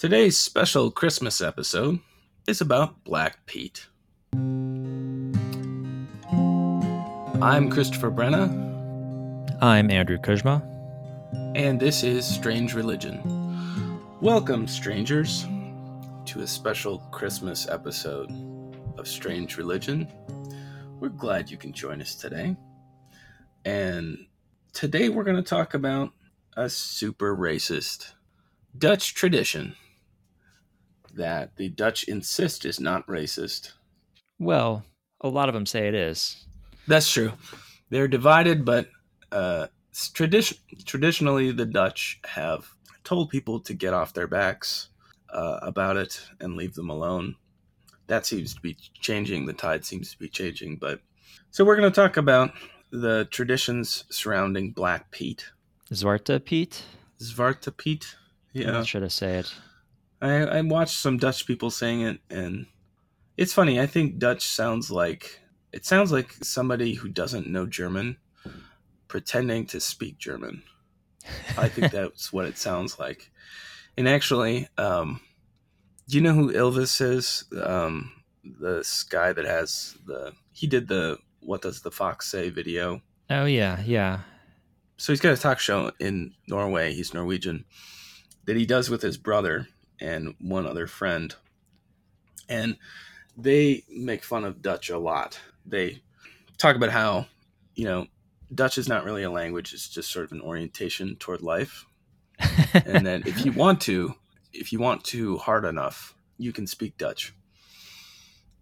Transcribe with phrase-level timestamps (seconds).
[0.00, 1.98] Today's special Christmas episode
[2.48, 3.86] is about Black Pete.
[7.42, 8.48] I'm Christopher Brenna,
[9.60, 10.62] I'm Andrew Kuzma.
[11.54, 13.20] and this is Strange Religion.
[14.22, 15.46] Welcome, strangers,
[16.24, 18.32] to a special Christmas episode
[18.96, 20.08] of Strange Religion.
[20.98, 22.56] We're glad you can join us today.
[23.66, 24.16] And
[24.72, 26.12] today we're going to talk about
[26.56, 28.12] a super racist
[28.78, 29.76] Dutch tradition
[31.16, 33.72] that the Dutch insist is not racist.
[34.38, 34.84] Well,
[35.20, 36.44] a lot of them say it is.
[36.86, 37.32] That's true.
[37.90, 38.88] They're divided, but
[39.32, 42.66] uh, s- tradition traditionally the Dutch have
[43.04, 44.88] told people to get off their backs
[45.32, 47.36] uh, about it and leave them alone.
[48.06, 49.46] That seems to be changing.
[49.46, 50.76] The tide seems to be changing.
[50.76, 51.00] But
[51.50, 52.52] so we're going to talk about
[52.90, 55.50] the traditions surrounding Black Pete,
[55.92, 56.82] Zwarte Piet?
[57.20, 58.16] Zwarte Piet.
[58.54, 59.54] I'm Yeah, not sure to say it.
[60.20, 62.66] I, I watched some Dutch people saying it, and
[63.36, 63.80] it's funny.
[63.80, 65.40] I think Dutch sounds like
[65.72, 68.18] it sounds like somebody who doesn't know German
[69.08, 70.62] pretending to speak German.
[71.56, 73.30] I think that's what it sounds like.
[73.96, 75.20] And actually, um,
[76.08, 77.44] do you know who Ylvis is?
[77.62, 78.12] Um,
[78.44, 83.00] this guy that has the he did the "What Does the Fox Say" video.
[83.30, 84.20] oh, yeah, yeah.
[84.96, 86.92] So he's got a talk show in Norway.
[86.92, 87.64] He's Norwegian
[88.44, 89.68] that he does with his brother
[90.00, 91.34] and one other friend,
[92.48, 92.76] and
[93.36, 95.40] they make fun of Dutch a lot.
[95.66, 96.02] They
[96.58, 97.26] talk about how
[97.74, 98.06] you know
[98.54, 101.86] Dutch is not really a language; it's just sort of an orientation toward life,
[102.72, 104.14] and that if you want to,
[104.52, 107.34] if you want to hard enough, you can speak Dutch.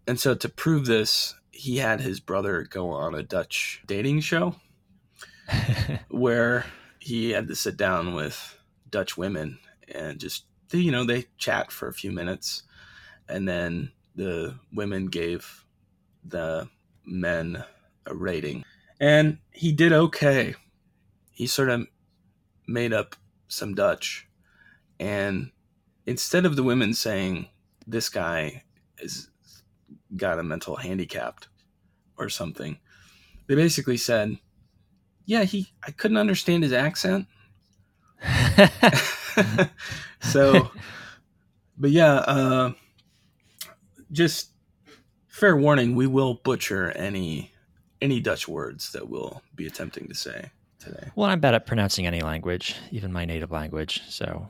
[0.07, 4.55] And so to prove this, he had his brother go on a Dutch dating show
[6.09, 6.65] where
[6.99, 8.57] he had to sit down with
[8.89, 12.63] Dutch women and just they, you know they chat for a few minutes,
[13.27, 15.65] and then the women gave
[16.23, 16.69] the
[17.05, 17.63] men
[18.05, 18.63] a rating,
[18.99, 20.55] and he did okay.
[21.31, 21.87] He sort of
[22.67, 23.15] made up
[23.47, 24.27] some Dutch,
[24.99, 25.51] and
[26.05, 27.49] instead of the women saying
[27.87, 28.63] this guy
[28.99, 29.29] is
[30.15, 31.45] got a mental handicap
[32.17, 32.77] or something,
[33.47, 34.37] they basically said,
[35.25, 37.27] "Yeah, he I couldn't understand his accent."
[40.21, 40.71] so,
[41.77, 42.71] but yeah, uh,
[44.11, 44.49] just
[45.27, 47.51] fair warning: we will butcher any
[48.01, 51.09] any Dutch words that we'll be attempting to say today.
[51.15, 54.01] well, I'm bad at pronouncing any language, even my native language.
[54.09, 54.47] So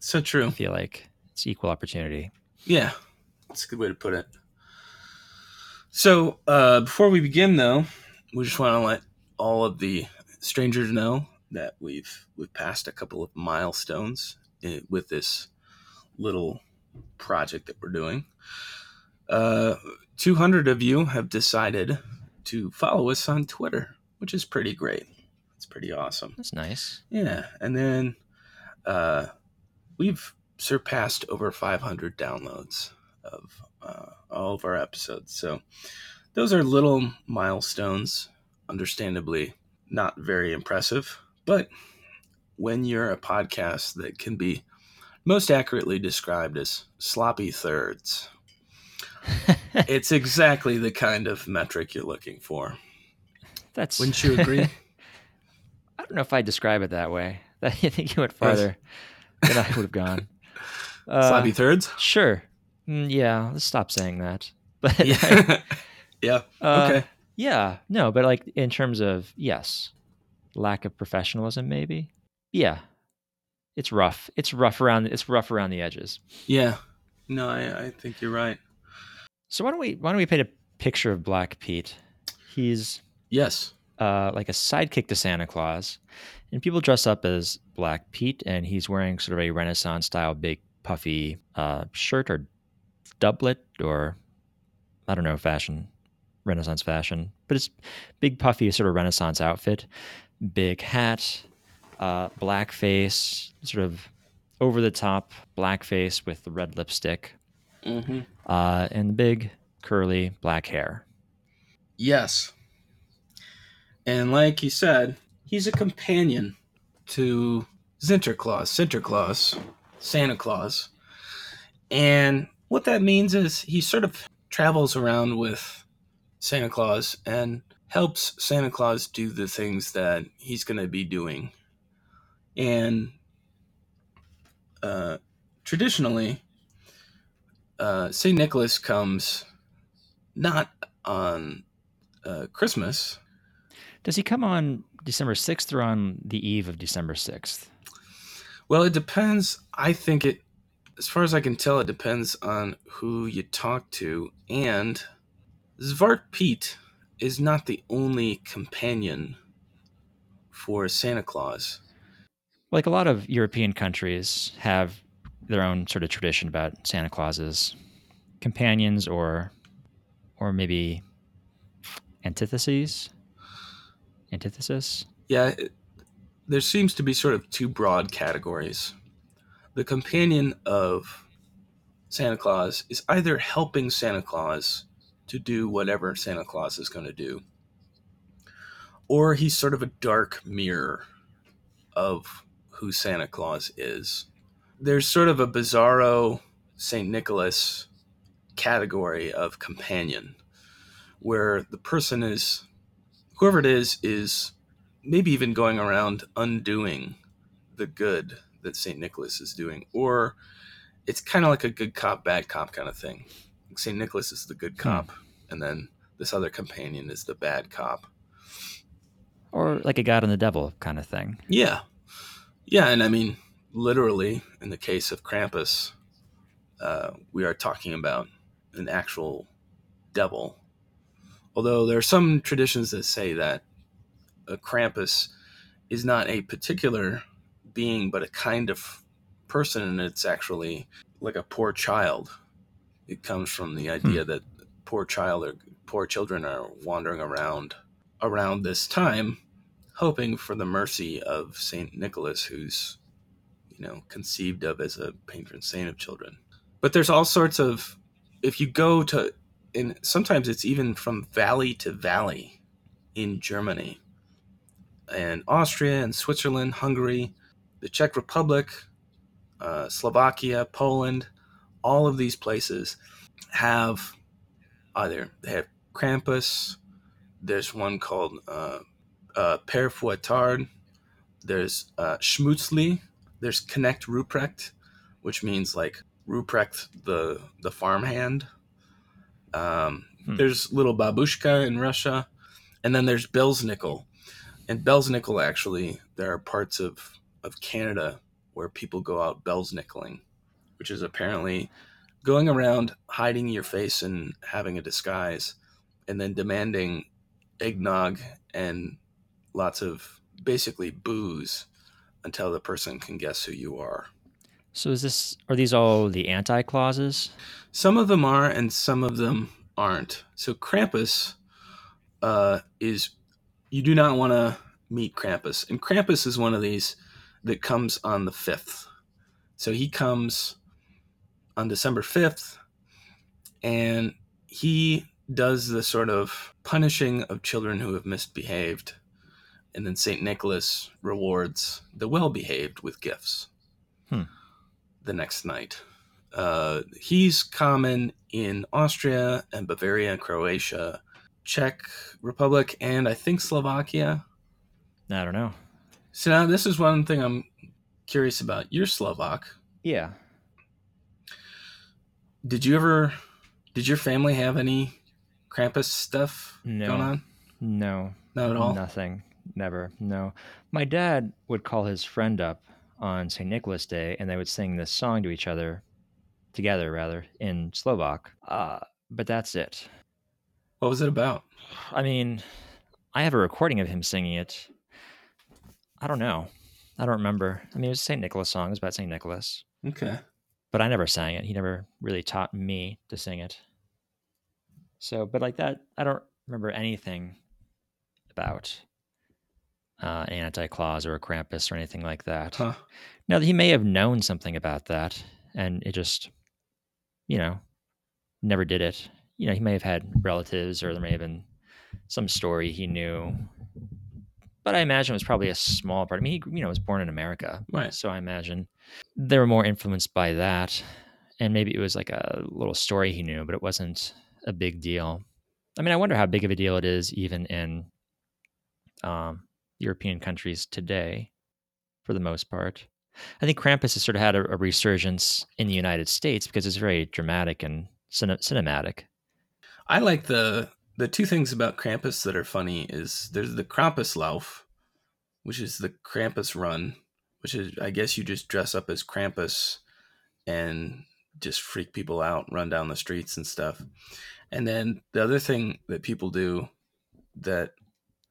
[0.00, 0.46] So true.
[0.48, 2.30] I feel like it's equal opportunity.
[2.64, 2.90] Yeah,
[3.48, 4.26] that's a good way to put it.
[5.90, 7.84] So, uh, before we begin, though,
[8.34, 9.00] we just want to let
[9.38, 10.06] all of the
[10.40, 15.48] strangers know that we've we've passed a couple of milestones i with this
[16.18, 16.60] little
[17.16, 18.24] project that we're doing.
[19.28, 19.76] Uh,
[20.16, 21.98] 200 of you have decided
[22.44, 25.06] to follow us on Twitter, which is pretty great.
[25.56, 26.34] It's pretty awesome.
[26.36, 27.02] That's nice.
[27.10, 28.16] Yeah, and then
[28.84, 29.26] uh,
[29.96, 32.90] we've surpassed over 500 downloads
[33.22, 35.34] of uh, all of our episodes.
[35.34, 35.60] So
[36.34, 38.28] those are little milestones.
[38.68, 39.54] Understandably,
[39.90, 41.68] not very impressive, but
[42.56, 44.62] when you're a podcast that can be
[45.24, 48.28] most accurately described as sloppy thirds,
[49.74, 52.76] it's exactly the kind of metric you're looking for.
[53.74, 53.98] That's.
[53.98, 54.60] Wouldn't you agree?
[55.98, 57.40] I don't know if I describe it that way.
[57.62, 58.76] I think you went farther
[59.42, 60.28] than I would have gone.
[61.08, 61.90] Uh, sloppy thirds?
[61.98, 62.42] Sure.
[62.86, 64.50] Mm, yeah, let's stop saying that.
[64.80, 65.62] But Yeah.
[66.22, 66.40] yeah.
[66.60, 67.06] Uh, Okay.
[67.36, 69.90] Yeah, no, but like in terms of yes,
[70.58, 72.10] lack of professionalism, maybe.
[72.52, 72.78] Yeah,
[73.76, 74.28] it's rough.
[74.36, 75.06] It's rough around.
[75.06, 76.20] It's rough around the edges.
[76.46, 76.76] Yeah.
[77.28, 78.58] No, I, I think you're right.
[79.48, 80.48] So why don't we why don't we paint a
[80.78, 81.94] picture of Black Pete?
[82.54, 83.74] He's Yes.
[83.98, 85.98] uh, like a sidekick to Santa Claus,
[86.52, 90.34] and people dress up as Black Pete, and he's wearing sort of a Renaissance style
[90.34, 92.46] big puffy uh, shirt or
[93.20, 94.16] doublet or
[95.06, 95.88] I don't know fashion,
[96.44, 97.68] Renaissance fashion, but it's
[98.20, 99.86] big puffy sort of Renaissance outfit,
[100.54, 101.42] big hat,
[101.98, 104.08] uh, black face, sort of
[104.60, 107.34] over the top black face with the red lipstick,
[107.84, 108.20] Mm-hmm.
[108.46, 109.50] uh, and the big
[109.82, 111.06] curly black hair.
[111.96, 112.52] Yes.
[114.06, 116.56] And like you said, he's a companion
[117.08, 117.66] to
[118.00, 119.58] Sinterklaas, Sinterklaas,
[119.98, 120.88] Santa Claus.
[121.90, 125.84] And what that means is he sort of travels around with
[126.40, 131.50] Santa Claus and helps Santa Claus do the things that he's going to be doing.
[132.56, 133.12] And
[134.82, 135.18] uh,
[135.64, 136.42] traditionally,
[137.78, 138.36] uh, St.
[138.36, 139.44] Nicholas comes
[140.36, 140.70] not
[141.04, 141.64] on
[142.24, 143.18] uh, Christmas.
[144.04, 147.66] Does he come on December 6th or on the eve of December 6th?
[148.68, 149.60] Well, it depends.
[149.74, 150.42] I think it,
[150.98, 154.30] as far as I can tell, it depends on who you talk to.
[154.50, 155.02] And
[155.80, 156.76] Zwart Piet
[157.20, 159.36] is not the only companion
[160.50, 161.80] for Santa Claus.
[162.70, 165.00] Like a lot of European countries have
[165.42, 167.74] their own sort of tradition about Santa Claus's
[168.40, 169.50] companions or
[170.36, 171.02] or maybe
[172.24, 173.10] antitheses
[174.32, 175.72] antithesis Yeah, it,
[176.46, 178.94] there seems to be sort of two broad categories.
[179.74, 181.24] The companion of
[182.08, 184.84] Santa Claus is either helping Santa Claus
[185.28, 187.42] to do whatever Santa Claus is going to do,
[189.06, 191.04] or he's sort of a dark mirror
[191.94, 194.26] of who Santa Claus is.
[194.80, 196.40] There's sort of a bizarro
[196.76, 197.08] St.
[197.08, 197.86] Nicholas
[198.54, 200.36] category of companion
[201.20, 202.64] where the person is,
[203.36, 204.52] whoever it is, is
[205.02, 207.16] maybe even going around undoing
[207.76, 208.98] the good that St.
[208.98, 209.86] Nicholas is doing.
[209.92, 210.36] Or
[211.06, 213.24] it's kind of like a good cop, bad cop kind of thing.
[213.76, 213.96] St.
[213.96, 215.10] Nicholas is the good cop,
[215.50, 215.88] and then
[216.18, 218.06] this other companion is the bad cop.
[219.52, 221.80] or like a god and the devil kind of thing Yeah.
[222.66, 223.38] Yeah, and I mean,
[223.72, 225.92] literally, in the case of Krampus,
[226.82, 228.28] uh, we are talking about
[228.74, 229.46] an actual
[230.12, 230.58] devil.
[231.56, 233.62] Although there are some traditions that say that
[234.46, 235.28] a Krampus
[235.88, 237.22] is not a particular
[237.72, 239.02] being, but a kind of
[239.48, 240.86] person, and it's actually
[241.20, 242.30] like a poor child.
[243.08, 244.42] It comes from the idea that
[244.84, 245.54] poor child or
[245.86, 247.74] poor children are wandering around
[248.22, 249.38] around this time
[249.94, 252.98] hoping for the mercy of Saint Nicholas, who's
[253.70, 256.38] you know conceived of as a patron saint of children.
[256.80, 257.96] But there's all sorts of
[258.42, 259.32] if you go to
[259.74, 262.60] and sometimes it's even from valley to valley
[263.14, 264.00] in Germany
[265.14, 267.34] and Austria and Switzerland, Hungary,
[267.80, 268.68] the Czech Republic,
[269.60, 271.26] uh, Slovakia, Poland,
[271.82, 272.96] all of these places
[273.52, 274.12] have
[274.94, 276.76] either they have Krampus.
[277.42, 278.80] There's one called uh,
[279.36, 280.68] uh, Père Fouettard.
[281.44, 283.00] There's uh, Schmutzli.
[283.40, 284.72] There's Knecht Ruprecht,
[285.22, 288.46] which means like Ruprecht, the the farmhand.
[289.54, 290.36] Um, Hmm.
[290.36, 292.28] There's little Babushka in Russia,
[292.84, 294.04] and then there's Belsnickel.
[294.68, 298.20] And Belsnickel, actually, there are parts of of Canada
[298.52, 300.20] where people go out Belsnickeling,
[300.78, 301.70] which is apparently
[302.24, 305.54] going around hiding your face and having a disguise,
[306.08, 307.04] and then demanding
[307.60, 308.20] eggnog
[308.54, 308.96] and
[309.54, 311.66] lots of basically booze
[312.24, 314.06] until the person can guess who you are.
[314.72, 317.30] so is this are these all the anti clauses
[317.72, 320.24] Some of them are, and some of them aren't.
[320.36, 321.34] So Krampus
[322.22, 323.10] uh, is
[323.70, 324.58] you do not want to
[324.90, 326.96] meet Krampus, and Krampus is one of these
[327.44, 328.88] that comes on the fifth.
[329.56, 330.57] So he comes
[331.58, 332.56] on December fifth,
[333.64, 334.14] and
[334.46, 338.94] he does the sort of punishing of children who have misbehaved,
[339.74, 343.48] and then Saint Nicholas rewards the well-behaved with gifts.
[344.08, 344.22] Hmm.
[345.04, 345.82] The next night.
[346.32, 351.02] Uh, he's common in Austria and Bavaria and Croatia,
[351.44, 351.82] Czech
[352.22, 354.24] Republic, and I think Slovakia.
[355.10, 355.52] i don't know
[356.12, 357.44] So now this is one thing I'm
[358.06, 358.66] curious about.
[358.70, 359.46] You're Slovak.
[359.82, 360.12] yeah
[362.46, 363.12] Did you ever?
[363.74, 365.00] Did your family have any
[365.50, 366.86] Krampus stuff No.
[366.88, 367.22] going on?
[367.60, 368.74] no Not at all.
[368.74, 369.22] Nothing.
[369.54, 369.90] Never.
[369.98, 370.32] No.
[370.72, 372.62] My dad would call his friend up
[373.00, 373.48] on St.
[373.48, 375.82] Nicholas Day and they would sing this song to each other,
[376.52, 378.30] together rather, in Slovak.
[378.46, 378.80] Uh,
[379.10, 379.88] but that's it.
[380.80, 381.44] What was it about?
[381.92, 382.42] I mean,
[383.14, 384.68] I have a recording of him singing it.
[386.00, 386.46] I don't know.
[386.98, 387.62] I don't remember.
[387.74, 388.20] I mean, it was a St.
[388.20, 388.68] Nicholas song.
[388.68, 389.08] It was about St.
[389.08, 389.64] Nicholas.
[389.86, 390.18] Okay.
[390.70, 391.44] But I never sang it.
[391.44, 393.58] He never really taught me to sing it.
[394.98, 397.36] So, but like that, I don't remember anything
[398.30, 398.78] about
[400.02, 402.56] uh, an anti clause or a Krampus or anything like that.
[402.56, 402.74] Huh.
[403.28, 405.22] Now, he may have known something about that
[405.54, 406.30] and it just,
[407.26, 407.58] you know,
[408.42, 409.08] never did it.
[409.36, 411.44] You know, he may have had relatives or there may have been
[412.08, 413.34] some story he knew.
[414.64, 416.20] But I imagine it was probably a small part.
[416.20, 417.64] I mean, he, you know, was born in America.
[417.72, 417.94] Right.
[417.94, 418.68] So I imagine
[419.16, 420.82] they were more influenced by that.
[421.40, 424.14] And maybe it was like a little story he knew, but it wasn't
[424.46, 425.22] a big deal.
[425.78, 427.84] I mean, I wonder how big of a deal it is even in
[429.04, 429.44] um,
[429.78, 431.30] European countries today,
[432.02, 432.86] for the most part.
[433.40, 436.66] I think Krampus has sort of had a, a resurgence in the United States because
[436.66, 439.04] it's very dramatic and cine- cinematic.
[439.86, 444.62] I like the the two things about Krampus that are funny is there's the Krampuslauf,
[445.44, 446.96] which is the Krampus run,
[447.40, 449.78] which is I guess you just dress up as Krampus
[450.46, 451.04] and
[451.38, 453.82] just freak people out, run down the streets and stuff.
[454.50, 456.68] And then the other thing that people do
[457.36, 457.72] that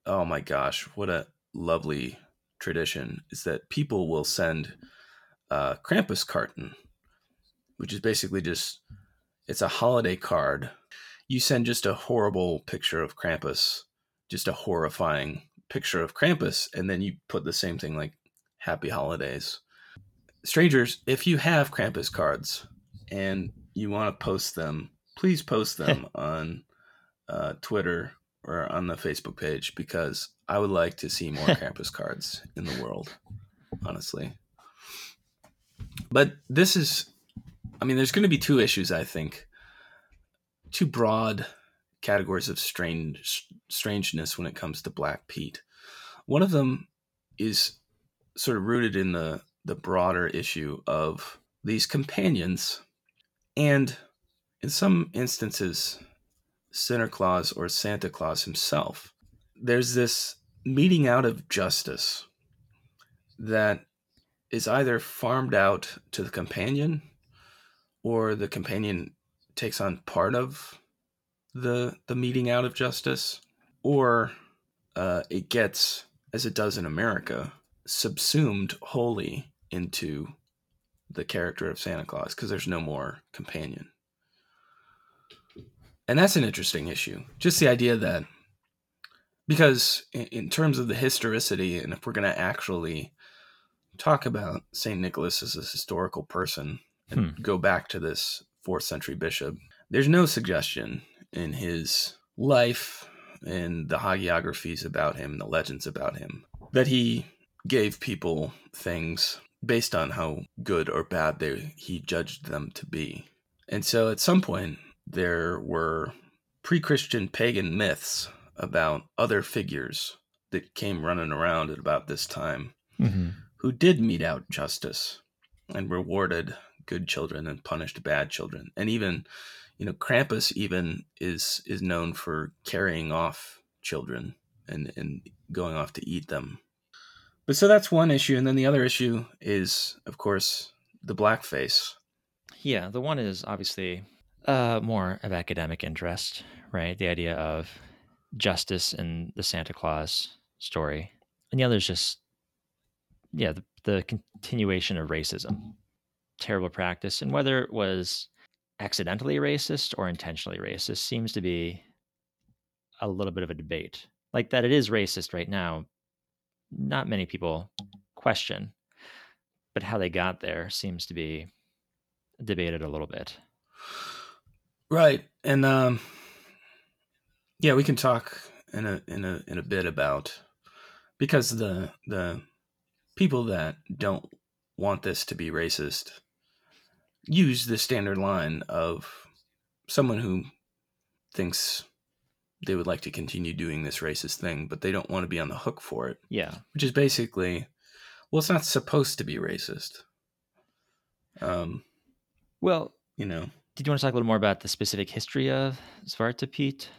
[0.08, 2.18] oh my gosh, what a lovely
[2.60, 4.74] tradition is that people will send
[5.52, 6.76] a Krampus carton,
[7.76, 8.80] which is basically just
[9.48, 10.70] it's a holiday card.
[11.28, 13.82] You send just a horrible picture of Krampus,
[14.30, 18.14] just a horrifying picture of Krampus, and then you put the same thing like
[18.68, 19.62] Happy Holidays.
[20.44, 22.68] Strangers, if you have Krampus cards
[23.10, 26.66] and you want to post them, please post them on
[27.30, 28.12] uh, Twitter
[28.44, 32.66] or on the Facebook page because I would like to see more Krampus cards in
[32.66, 33.16] the world,
[33.86, 34.34] honestly.
[36.12, 37.10] But this is,
[37.82, 39.48] I mean, there's going to be two issues, I think.
[40.72, 41.46] Two broad
[42.02, 45.62] categories of strange strangeness when it comes to Black Pete.
[46.26, 46.90] One of them
[47.38, 47.78] is
[48.38, 52.82] sort of rooted in the the broader issue of these companions
[53.58, 53.98] and
[54.62, 56.00] in some instances
[56.72, 59.14] Santa Claus or Santa Claus himself.
[59.62, 62.26] There's this meting out of justice
[63.40, 63.86] that
[64.52, 67.02] is either farmed out to the companion
[68.04, 69.12] or the companion
[69.56, 70.78] takes on part of
[71.54, 73.42] the the meting out of justice
[73.84, 74.32] or
[74.96, 77.52] uh, it gets as it does in america
[77.88, 80.28] subsumed wholly into
[81.10, 83.90] the character of santa claus because there's no more companion
[86.08, 88.24] and that's an interesting issue just the idea that
[89.48, 93.14] because in, in terms of the historicity and if we're going to actually
[93.98, 95.00] talk about St.
[95.00, 96.80] Nicholas as a historical person
[97.10, 97.42] and hmm.
[97.42, 99.56] go back to this fourth century bishop,
[99.90, 101.02] there's no suggestion
[101.34, 103.10] in his life
[103.46, 107.26] and the hagiographies about him, the legends about him, that he
[107.68, 113.26] gave people things based on how good or bad they, he judged them to be.
[113.68, 116.14] And so at some point, there were
[116.64, 120.18] pre Christian pagan myths about other figures
[120.52, 122.74] that came running around at about this time.
[123.00, 125.22] Mm-hmm who did mete out justice
[125.74, 126.56] and rewarded
[126.86, 128.70] good children and punished bad children.
[128.78, 129.26] And even,
[129.78, 134.36] you know, Krampus even is is known for carrying off children
[134.68, 135.22] and and
[135.52, 136.60] going off to eat them.
[137.48, 141.94] But so that's one issue, and then the other issue is, of course, the blackface.
[142.62, 144.04] Yeah, the one is obviously
[144.46, 146.98] uh, more of academic interest, right?
[146.98, 147.70] The idea of
[148.36, 151.12] justice in the Santa Claus story,
[151.52, 152.20] and the other is just
[153.34, 155.74] yeah, the, the continuation of racism,
[156.40, 158.28] terrible practice, and whether it was
[158.80, 161.82] accidentally racist or intentionally racist seems to be
[163.02, 164.08] a little bit of a debate.
[164.34, 165.86] Like that, it is racist right now.
[166.72, 167.72] Not many people
[168.16, 168.74] question,
[169.74, 171.54] but how they got there seems to be
[172.44, 173.38] debated a little bit.
[174.90, 176.00] Right, and um,
[177.60, 178.42] yeah, we can talk
[178.74, 180.40] in a in a in a bit about
[181.18, 182.42] because the the
[183.16, 184.26] people that don't
[184.78, 186.12] want this to be racist
[187.26, 189.28] use the standard line of
[189.88, 190.44] someone who
[191.34, 191.84] thinks
[192.66, 195.40] they would like to continue doing this racist thing, but they don't want to be
[195.40, 196.18] on the hook for it.
[196.30, 196.56] Yeah.
[196.74, 197.68] Which is basically,
[198.32, 200.00] well, it's not supposed to be racist.
[201.42, 201.84] Um,
[202.62, 203.50] well, you know.
[203.76, 206.90] Did you want to talk a little more about the specific history of Zwarte Piet?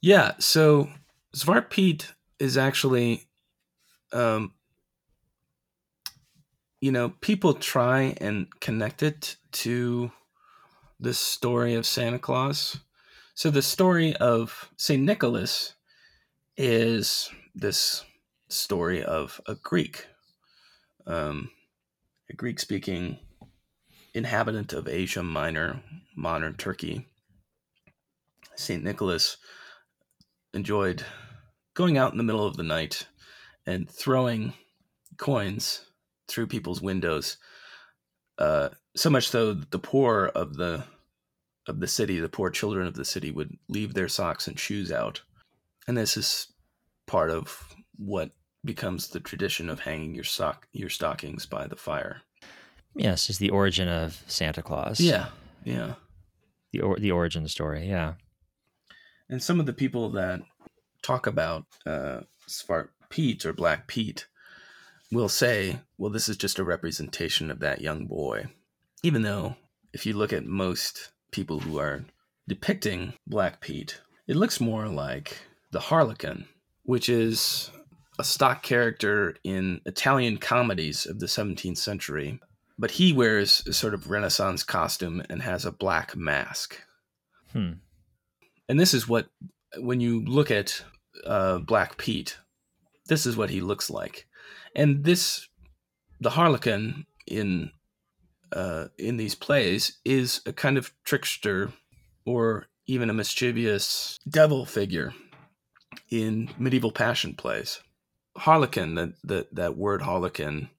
[0.00, 0.32] Yeah.
[0.38, 0.88] So
[1.36, 3.28] Zwarte Piet is actually
[4.12, 4.52] um,
[6.80, 10.12] you know, people try and connect it to
[11.00, 12.78] this story of Santa Claus.
[13.38, 15.00] So the story of St.
[15.00, 15.74] Nicholas
[16.56, 18.04] is this
[18.48, 20.08] story of a Greek,
[21.06, 21.48] um,
[22.28, 23.16] a Greek speaking
[24.12, 25.80] inhabitant of Asia Minor,
[26.16, 27.06] modern Turkey.
[28.56, 28.82] St.
[28.82, 29.36] Nicholas
[30.52, 31.04] enjoyed
[31.74, 33.06] going out in the middle of the night
[33.66, 34.52] and throwing
[35.16, 35.84] coins
[36.26, 37.36] through people's windows.
[38.36, 40.82] Uh, so much so that the poor of the
[41.68, 44.90] of the city, the poor children of the city, would leave their socks and shoes
[44.90, 45.22] out,
[45.86, 46.52] and this is
[47.06, 48.30] part of what
[48.64, 52.22] becomes the tradition of hanging your sock your stockings by the fire.
[52.94, 55.00] Yes, is the origin of Santa Claus.
[55.00, 55.28] Yeah,
[55.64, 55.94] yeah.
[56.72, 57.88] The or, the origin story.
[57.88, 58.14] Yeah.
[59.28, 60.40] And some of the people that
[61.02, 64.26] talk about uh, Svart Pete or Black Pete
[65.12, 68.46] will say, well, this is just a representation of that young boy.
[69.02, 69.56] Even though,
[69.92, 72.04] if you look at most people who are
[72.48, 75.38] depicting Black Pete, it looks more like
[75.70, 76.46] the Harlequin,
[76.84, 77.70] which is
[78.18, 82.40] a stock character in Italian comedies of the 17th century.
[82.78, 86.80] But he wears a sort of Renaissance costume and has a black mask.
[87.52, 87.72] Hmm.
[88.68, 89.28] And this is what,
[89.78, 90.84] when you look at
[91.26, 92.38] uh, Black Pete,
[93.06, 94.26] this is what he looks like.
[94.76, 95.48] And this,
[96.20, 97.72] the Harlequin in
[98.52, 101.72] uh, in these plays is a kind of trickster
[102.24, 105.12] or even a mischievous devil figure
[106.10, 107.80] in medieval passion plays.
[108.36, 110.70] Harlequin, that that that word Harlequin,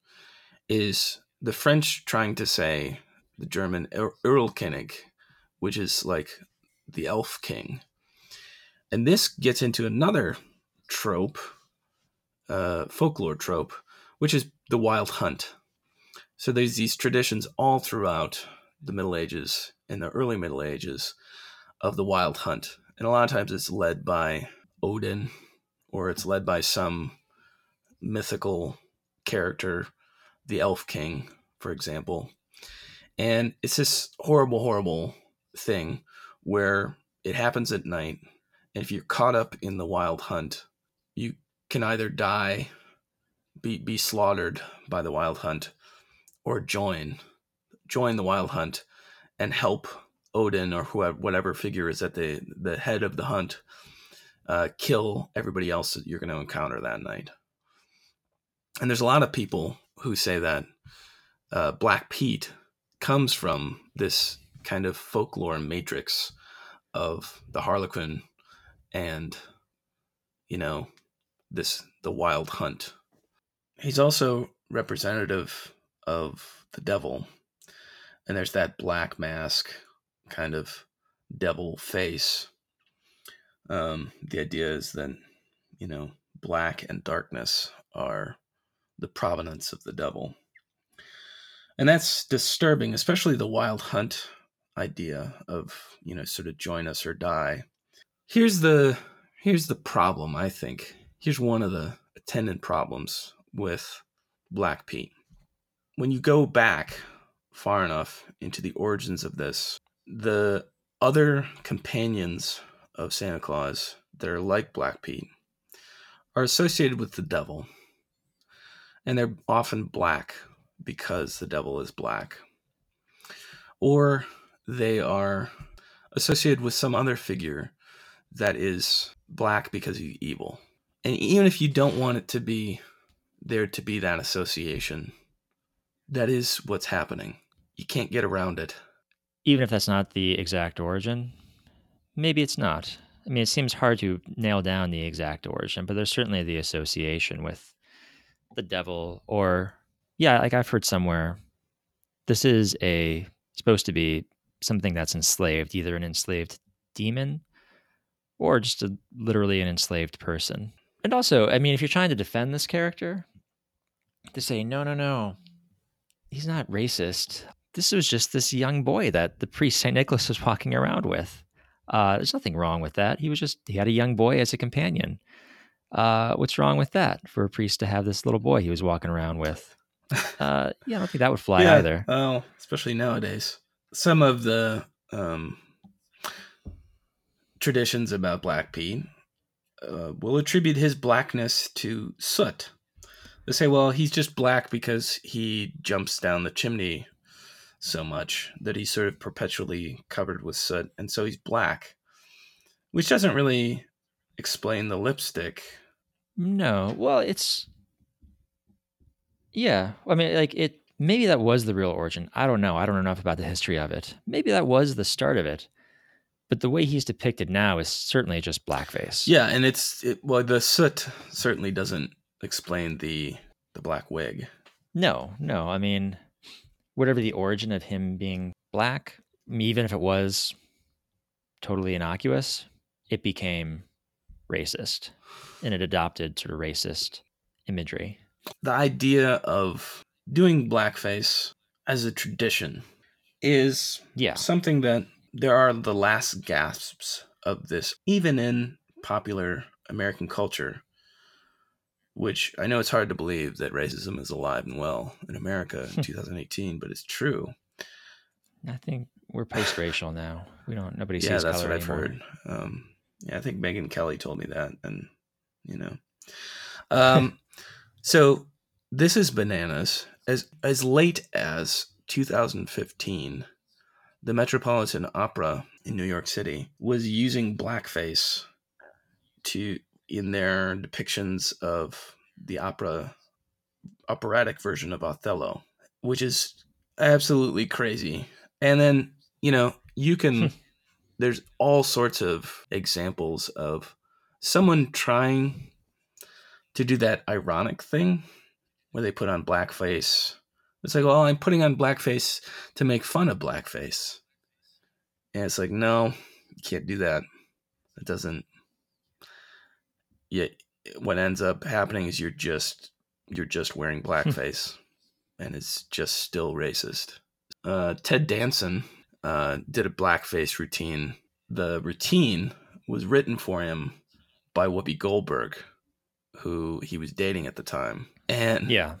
[0.68, 3.00] is the French trying to say
[3.38, 4.92] the German Erlkönig,
[5.58, 6.30] which is like
[6.88, 7.80] the elf king.
[8.92, 10.36] And this gets into another
[10.88, 11.38] trope,
[12.48, 13.72] uh, folklore trope,
[14.18, 15.54] which is the wild hunt.
[16.40, 18.46] So there's these traditions all throughout
[18.82, 21.14] the Middle Ages and the early Middle Ages
[21.82, 22.78] of the wild hunt.
[22.96, 24.48] And a lot of times it's led by
[24.82, 25.28] Odin
[25.92, 27.10] or it's led by some
[28.00, 28.78] mythical
[29.26, 29.88] character,
[30.46, 31.28] the Elf King,
[31.58, 32.30] for example.
[33.18, 35.14] And it's this horrible, horrible
[35.58, 36.00] thing
[36.42, 38.16] where it happens at night.
[38.74, 40.64] And if you're caught up in the wild hunt,
[41.14, 41.34] you
[41.68, 42.68] can either die,
[43.60, 45.74] be, be slaughtered by the wild hunt,
[46.50, 47.18] or join
[47.88, 48.84] join the wild hunt
[49.38, 49.88] and help
[50.34, 53.62] Odin or whoever, whatever figure is at the the head of the hunt
[54.48, 57.30] uh, kill everybody else that you're going to encounter that night.
[58.80, 60.64] And there's a lot of people who say that
[61.52, 62.52] uh, Black Pete
[63.00, 66.32] comes from this kind of folklore matrix
[66.92, 68.22] of the Harlequin
[68.92, 69.36] and
[70.48, 70.88] you know
[71.50, 72.94] this the wild hunt.
[73.78, 75.72] He's also representative
[76.10, 77.28] of the devil.
[78.26, 79.70] And there's that black mask
[80.28, 80.84] kind of
[81.36, 82.48] devil face.
[83.68, 85.16] Um, the idea is that,
[85.78, 88.36] you know, black and darkness are
[88.98, 90.34] the provenance of the devil.
[91.78, 94.28] And that's disturbing, especially the wild hunt
[94.76, 97.62] idea of, you know, sort of join us or die.
[98.26, 98.98] Here's the
[99.42, 100.94] here's the problem, I think.
[101.20, 104.02] Here's one of the attendant problems with
[104.50, 105.12] Black Pete
[105.96, 107.00] when you go back
[107.52, 110.66] far enough into the origins of this, the
[111.00, 112.60] other companions
[112.94, 115.28] of Santa Claus that are like Black Pete
[116.36, 117.66] are associated with the devil.
[119.06, 120.34] And they're often black
[120.82, 122.36] because the devil is black.
[123.80, 124.26] Or
[124.68, 125.50] they are
[126.12, 127.72] associated with some other figure
[128.32, 130.60] that is black because he's evil.
[131.04, 132.80] And even if you don't want it to be
[133.42, 135.12] there to be that association,
[136.10, 137.36] that is what's happening.
[137.76, 138.74] You can't get around it.
[139.44, 141.32] Even if that's not the exact origin,
[142.16, 142.96] maybe it's not.
[143.26, 146.56] I mean, it seems hard to nail down the exact origin, but there's certainly the
[146.56, 147.74] association with
[148.56, 149.74] the devil, or
[150.18, 151.38] yeah, like I've heard somewhere,
[152.26, 154.24] this is a supposed to be
[154.62, 156.58] something that's enslaved, either an enslaved
[156.94, 157.40] demon
[158.38, 160.72] or just a, literally an enslaved person.
[161.04, 163.26] And also, I mean, if you're trying to defend this character,
[164.32, 165.36] to say no, no, no,
[166.30, 167.44] he's not racist.
[167.74, 169.94] This was just this young boy that the priest St.
[169.94, 171.42] Nicholas was walking around with.
[171.88, 173.20] Uh, there's nothing wrong with that.
[173.20, 175.18] He was just, he had a young boy as a companion.
[175.92, 178.82] Uh, what's wrong with that for a priest to have this little boy he was
[178.82, 179.76] walking around with?
[180.40, 182.04] Uh, yeah, I don't think that would fly yeah, either.
[182.08, 183.58] Well, especially nowadays.
[183.94, 185.58] Some of the um,
[187.60, 189.04] traditions about Black Pete
[189.86, 192.70] uh, will attribute his blackness to soot.
[193.50, 197.08] They say, well, he's just black because he jumps down the chimney
[197.80, 201.96] so much that he's sort of perpetually covered with soot, and so he's black,
[202.92, 203.84] which doesn't really
[204.38, 205.64] explain the lipstick.
[206.36, 207.66] No, well, it's
[209.52, 209.94] yeah.
[210.06, 210.76] I mean, like it.
[211.00, 212.30] Maybe that was the real origin.
[212.32, 212.76] I don't know.
[212.76, 214.14] I don't know enough about the history of it.
[214.28, 215.66] Maybe that was the start of it.
[216.48, 219.26] But the way he's depicted now is certainly just blackface.
[219.26, 223.36] Yeah, and it's it, well, the soot certainly doesn't explain the
[223.74, 224.48] the black wig.
[224.94, 225.68] No, no.
[225.68, 226.16] I mean,
[226.94, 229.16] whatever the origin of him being black,
[229.48, 230.54] even if it was
[231.62, 232.66] totally innocuous,
[233.10, 233.84] it became
[234.50, 235.10] racist
[235.62, 237.20] and it adopted sort of racist
[237.68, 238.18] imagery.
[238.62, 241.52] The idea of doing blackface
[241.86, 242.82] as a tradition
[243.42, 244.34] is yeah.
[244.34, 250.82] something that there are the last gasps of this, even in popular American culture
[252.20, 255.86] which I know it's hard to believe that racism is alive and well in America
[255.86, 256.00] Hmm.
[256.00, 257.54] in 2018, but it's true.
[258.68, 260.46] I think we're post-racial now.
[260.68, 260.98] We don't.
[260.98, 262.20] Nobody yeah, sees that's color what I've heard.
[262.44, 262.84] Um,
[263.20, 265.08] yeah, I think Megyn Kelly told me that, and
[265.64, 265.96] you know,
[266.90, 267.38] um,
[268.02, 268.46] so
[268.92, 270.06] this is bananas.
[270.28, 273.46] As as late as 2015,
[274.22, 278.44] the Metropolitan Opera in New York City was using blackface
[279.44, 279.78] to
[280.10, 283.14] in their depictions of the opera
[284.08, 285.62] operatic version of Othello,
[286.00, 286.54] which is
[286.98, 288.26] absolutely crazy.
[288.60, 290.52] And then, you know, you can
[291.18, 293.94] there's all sorts of examples of
[294.40, 295.70] someone trying
[296.74, 298.22] to do that ironic thing
[298.92, 300.34] where they put on blackface.
[300.82, 302.40] It's like, well, I'm putting on blackface
[302.76, 304.18] to make fun of blackface.
[305.34, 306.14] And it's like, no,
[306.48, 307.22] you can't do that.
[307.98, 308.46] It doesn't.
[310.30, 310.46] Yeah,
[310.98, 312.90] what ends up happening is you're just
[313.28, 314.76] you're just wearing blackface,
[315.38, 317.18] and it's just still racist.
[317.64, 318.84] Uh, Ted Danson
[319.22, 321.14] uh, did a blackface routine.
[321.50, 322.52] The routine
[322.88, 323.92] was written for him
[324.54, 325.56] by Whoopi Goldberg,
[326.38, 328.94] who he was dating at the time, and Yeah.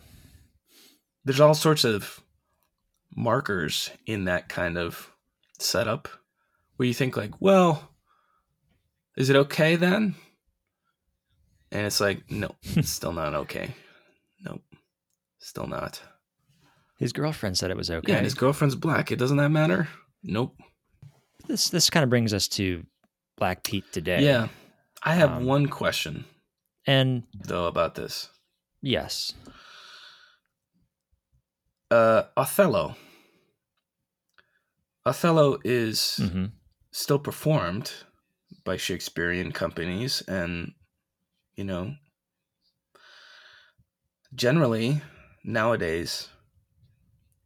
[1.24, 2.20] there's all sorts of
[3.14, 5.10] markers in that kind of
[5.58, 6.08] setup
[6.76, 7.90] where you think like, well,
[9.16, 10.14] is it okay then?
[11.72, 13.74] And it's like, no, still not okay.
[14.44, 14.62] Nope,
[15.38, 16.00] still not.
[16.98, 18.12] His girlfriend said it was okay.
[18.12, 19.10] Yeah, and his girlfriend's black.
[19.12, 19.88] It doesn't that matter?
[20.22, 20.54] Nope.
[21.46, 22.84] this this kind of brings us to
[23.38, 24.22] Black Pete today.
[24.24, 24.48] Yeah,
[25.02, 26.24] I have Um, one question
[26.86, 28.28] And though about this.
[28.82, 29.32] yes.
[31.90, 32.96] Uh, Othello.
[35.06, 36.46] Othello is hmm
[36.92, 37.92] still performed
[38.64, 40.72] by Shakespearean companies and
[41.60, 41.94] you know
[44.34, 45.02] generally
[45.44, 46.30] nowadays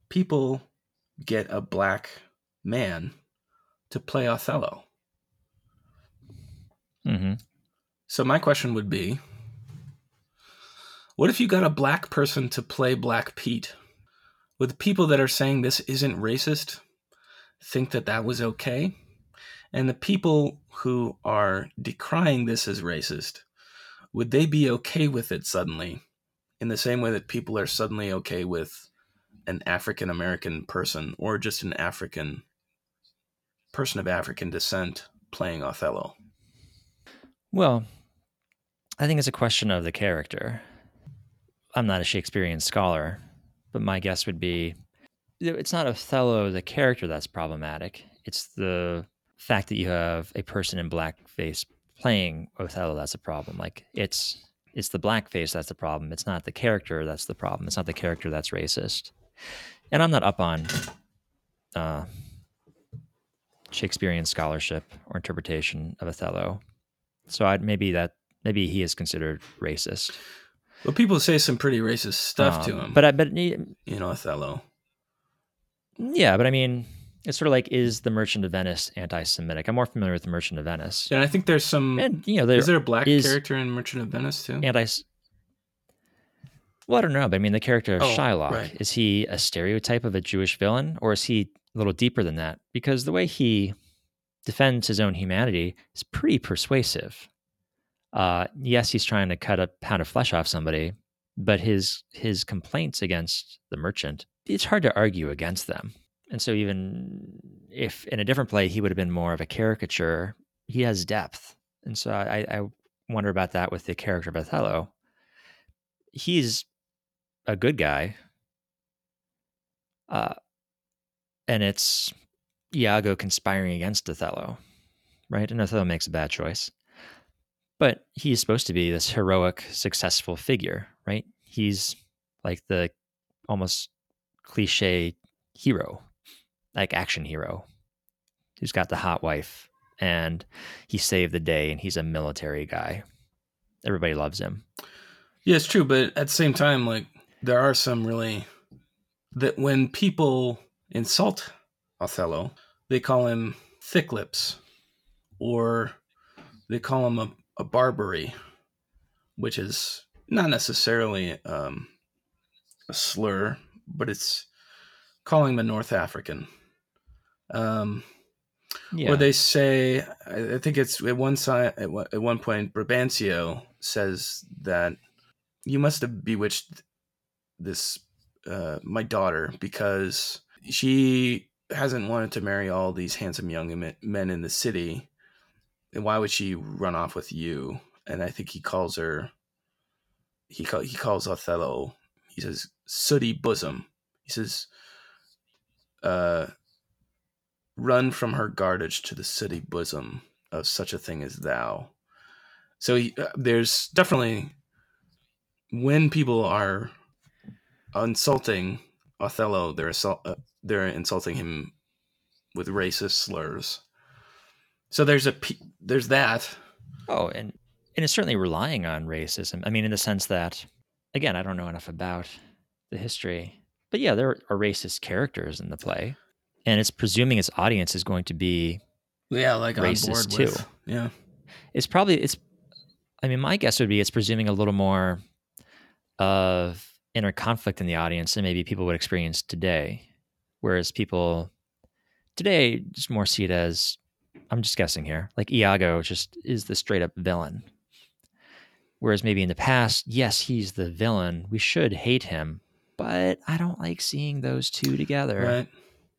[0.08, 0.62] people
[1.26, 2.10] get a black
[2.62, 3.10] man
[3.90, 4.84] to play Othello.
[7.04, 7.32] hmm
[8.06, 9.18] So my question would be
[11.16, 13.74] what if you got a black person to play Black Pete?
[14.60, 16.78] Would the people that are saying this isn't racist
[17.60, 18.96] think that that was okay?
[19.72, 23.40] And the people who are decrying this as racist,
[24.14, 26.00] would they be okay with it suddenly
[26.60, 28.88] in the same way that people are suddenly okay with
[29.46, 32.42] an African American person or just an African
[33.72, 36.14] person of African descent playing Othello?
[37.52, 37.84] Well,
[38.98, 40.62] I think it's a question of the character.
[41.74, 43.20] I'm not a Shakespearean scholar,
[43.72, 44.74] but my guess would be
[45.40, 48.04] it's not Othello, the character, that's problematic.
[48.24, 51.66] It's the fact that you have a person in blackface
[52.00, 53.56] playing Othello that's a problem.
[53.58, 54.38] Like it's
[54.72, 56.12] it's the blackface that's the problem.
[56.12, 57.66] It's not the character that's the problem.
[57.66, 59.12] It's not the character that's racist.
[59.92, 60.66] And I'm not up on
[61.76, 62.04] uh,
[63.70, 66.60] Shakespearean scholarship or interpretation of Othello.
[67.28, 70.10] So I'd maybe that maybe he is considered racist.
[70.84, 74.10] Well, people say some pretty racist stuff to Um, him, But I but you know,
[74.10, 74.60] Othello.
[75.98, 76.84] yeah, but I mean,
[77.26, 79.66] it's sort of like is the Merchant of Venice anti-Semitic?
[79.68, 81.98] I'm more familiar with the Merchant of Venice, And I think there's some.
[81.98, 84.60] and you know, there is there a black character in Merchant of Venice too?
[84.62, 84.84] anti.
[86.86, 88.76] Well, I don't know, but I mean, the character of Oh, Shylock right.
[88.78, 92.36] is he a stereotype of a Jewish villain, or is he a little deeper than
[92.36, 92.58] that?
[92.74, 93.72] Because the way he
[94.44, 97.28] defends his own humanity is pretty persuasive.
[98.12, 100.92] Uh, yes, he's trying to cut a pound of flesh off somebody,
[101.38, 105.94] but his his complaints against the merchant, it's hard to argue against them.
[106.30, 107.38] And so, even
[107.70, 110.34] if in a different play he would have been more of a caricature,
[110.66, 111.54] he has depth.
[111.84, 112.62] And so, I, I
[113.08, 114.90] wonder about that with the character of Othello.
[116.12, 116.64] He's
[117.46, 118.16] a good guy,
[120.08, 120.34] uh,
[121.46, 122.12] and it's
[122.74, 124.58] Iago conspiring against Othello,
[125.28, 125.50] right?
[125.50, 126.70] And Othello makes a bad choice.
[127.78, 131.24] But he's supposed to be this heroic, successful figure, right?
[131.42, 131.96] He's
[132.44, 132.90] like the
[133.48, 133.90] almost
[134.42, 135.16] cliche
[135.54, 136.02] hero,
[136.74, 137.64] like action hero,
[138.60, 139.68] who's got the hot wife
[140.00, 140.44] and
[140.88, 143.04] he saved the day and he's a military guy.
[143.86, 144.64] Everybody loves him.
[145.44, 147.06] Yeah, it's true, but at the same time, like
[147.42, 148.46] there are some really
[149.34, 150.58] that when people
[150.90, 151.52] insult
[152.00, 152.52] Othello,
[152.88, 154.56] they call him thick lips,
[155.38, 155.92] or
[156.70, 158.34] they call him a, a Barbary,
[159.36, 161.88] which is not necessarily um,
[162.88, 164.46] a slur, but it's
[165.24, 166.46] calling him a North African.
[167.50, 168.02] Um,
[168.92, 169.12] Yeah.
[169.12, 174.44] Or they say, I think it's at one side at at one point, Brabantio says
[174.62, 174.96] that
[175.64, 176.82] you must have bewitched
[177.58, 177.98] this
[178.46, 184.42] uh, my daughter because she hasn't wanted to marry all these handsome young men in
[184.42, 185.08] the city.
[185.92, 187.80] And why would she run off with you?
[188.06, 189.30] And i think he calls her
[190.48, 191.94] he call, he calls othello
[192.28, 193.86] he says sooty bosom.
[194.22, 194.66] He says
[196.02, 196.48] uh
[197.76, 201.88] run from her guardage to the sooty bosom of such a thing as thou
[202.78, 204.50] so uh, there's definitely
[205.72, 206.90] when people are
[207.94, 208.78] insulting
[209.20, 211.72] Othello, they're assault, uh, they're insulting him
[212.54, 213.80] with racist slurs.
[214.90, 215.34] So there's a
[215.80, 216.48] there's that.
[217.08, 217.52] Oh, and
[217.96, 219.62] and it's certainly relying on racism.
[219.64, 220.64] I mean, in the sense that,
[221.14, 222.28] again, I don't know enough about
[222.90, 226.16] the history, but yeah, there are racist characters in the play,
[226.66, 228.80] and it's presuming its audience is going to be
[229.30, 230.44] yeah, like racist too.
[230.44, 231.08] With, yeah,
[231.72, 232.36] it's probably it's.
[233.22, 235.18] I mean, my guess would be it's presuming a little more
[236.18, 240.02] of inner conflict in the audience than maybe people would experience today.
[240.60, 241.50] Whereas people
[242.36, 243.98] today just more see it as
[244.50, 247.62] I'm just guessing here, like Iago just is the straight up villain.
[248.98, 251.46] Whereas maybe in the past, yes, he's the villain.
[251.50, 252.60] We should hate him,
[252.96, 255.42] but I don't like seeing those two together.
[255.42, 255.68] Right.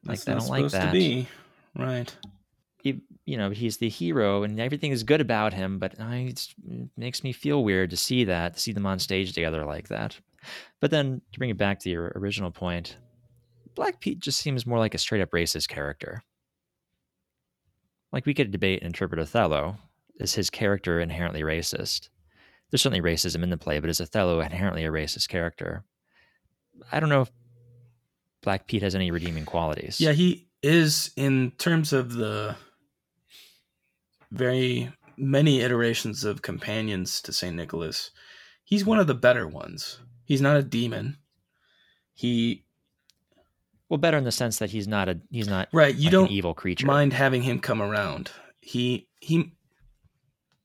[0.05, 0.85] That's like I don't like that.
[0.87, 1.27] To be.
[1.75, 2.15] Right.
[2.81, 6.47] He, you know, he's the hero and everything is good about him, but I, it
[6.95, 10.19] makes me feel weird to see that, to see them on stage together like that.
[10.79, 12.97] But then to bring it back to your original point,
[13.73, 16.23] Black Pete just seems more like a straight up racist character.
[18.11, 19.77] Like we could debate and interpret Othello.
[20.19, 22.09] Is his character inherently racist?
[22.69, 25.83] There's certainly racism in the play, but is Othello inherently a racist character?
[26.91, 27.31] I don't know if
[28.45, 29.99] Black Pete has any redeeming qualities.
[29.99, 32.55] Yeah, he is in terms of the
[34.31, 37.55] very many iterations of companions to St.
[37.55, 38.11] Nicholas.
[38.63, 39.99] He's one of the better ones.
[40.23, 41.17] He's not a demon.
[42.13, 42.63] He
[43.89, 45.93] well, better in the sense that he's not a he's not right.
[45.93, 46.85] You like don't evil creature.
[46.85, 48.31] Mind having him come around.
[48.61, 49.53] He he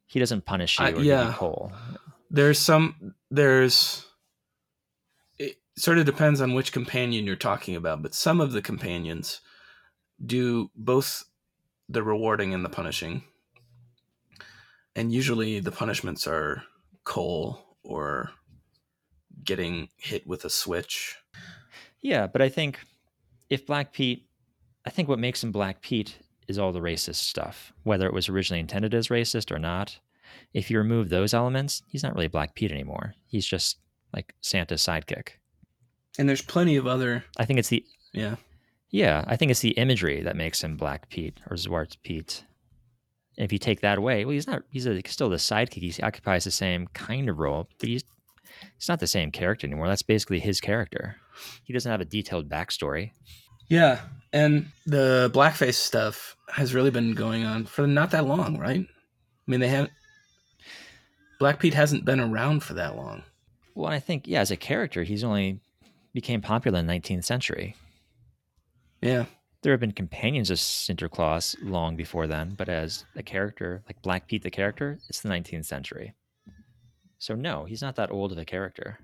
[0.06, 0.86] he doesn't punish you.
[0.86, 1.34] Uh, yeah.
[2.30, 4.06] There's some there's
[5.80, 9.40] sort of depends on which companion you're talking about, but some of the companions
[10.24, 11.24] do both
[11.88, 13.24] the rewarding and the punishing.
[14.94, 16.64] And usually the punishments are
[17.04, 18.30] coal or
[19.42, 21.16] getting hit with a switch.
[22.00, 22.78] Yeah, but I think
[23.48, 24.26] if Black Pete,
[24.86, 28.28] I think what makes him Black Pete is all the racist stuff, whether it was
[28.28, 29.98] originally intended as racist or not.
[30.52, 33.14] If you remove those elements, he's not really Black Pete anymore.
[33.26, 33.78] He's just
[34.12, 35.39] like Santa's sidekick.
[36.18, 37.24] And there's plenty of other.
[37.38, 37.84] I think it's the.
[38.12, 38.36] Yeah.
[38.90, 42.44] Yeah, I think it's the imagery that makes him Black Pete or Zwart Pete.
[43.38, 44.62] And if you take that away, well, he's not.
[44.70, 45.74] He's a, still the sidekick.
[45.74, 48.04] He occupies the same kind of role, but he's
[48.76, 49.86] he's not the same character anymore.
[49.86, 51.16] That's basically his character.
[51.64, 53.12] He doesn't have a detailed backstory.
[53.68, 54.00] Yeah,
[54.32, 58.80] and the blackface stuff has really been going on for not that long, right?
[58.80, 59.92] I mean, they haven't.
[61.38, 63.22] Black Pete hasn't been around for that long.
[63.74, 65.60] Well, I think yeah, as a character, he's only
[66.12, 67.76] became popular in the 19th century.
[69.00, 69.26] Yeah.
[69.62, 74.26] There have been companions of Sinterklaas long before then, but as a character, like Black
[74.26, 76.14] Pete the character, it's the 19th century.
[77.18, 78.98] So no, he's not that old of a character.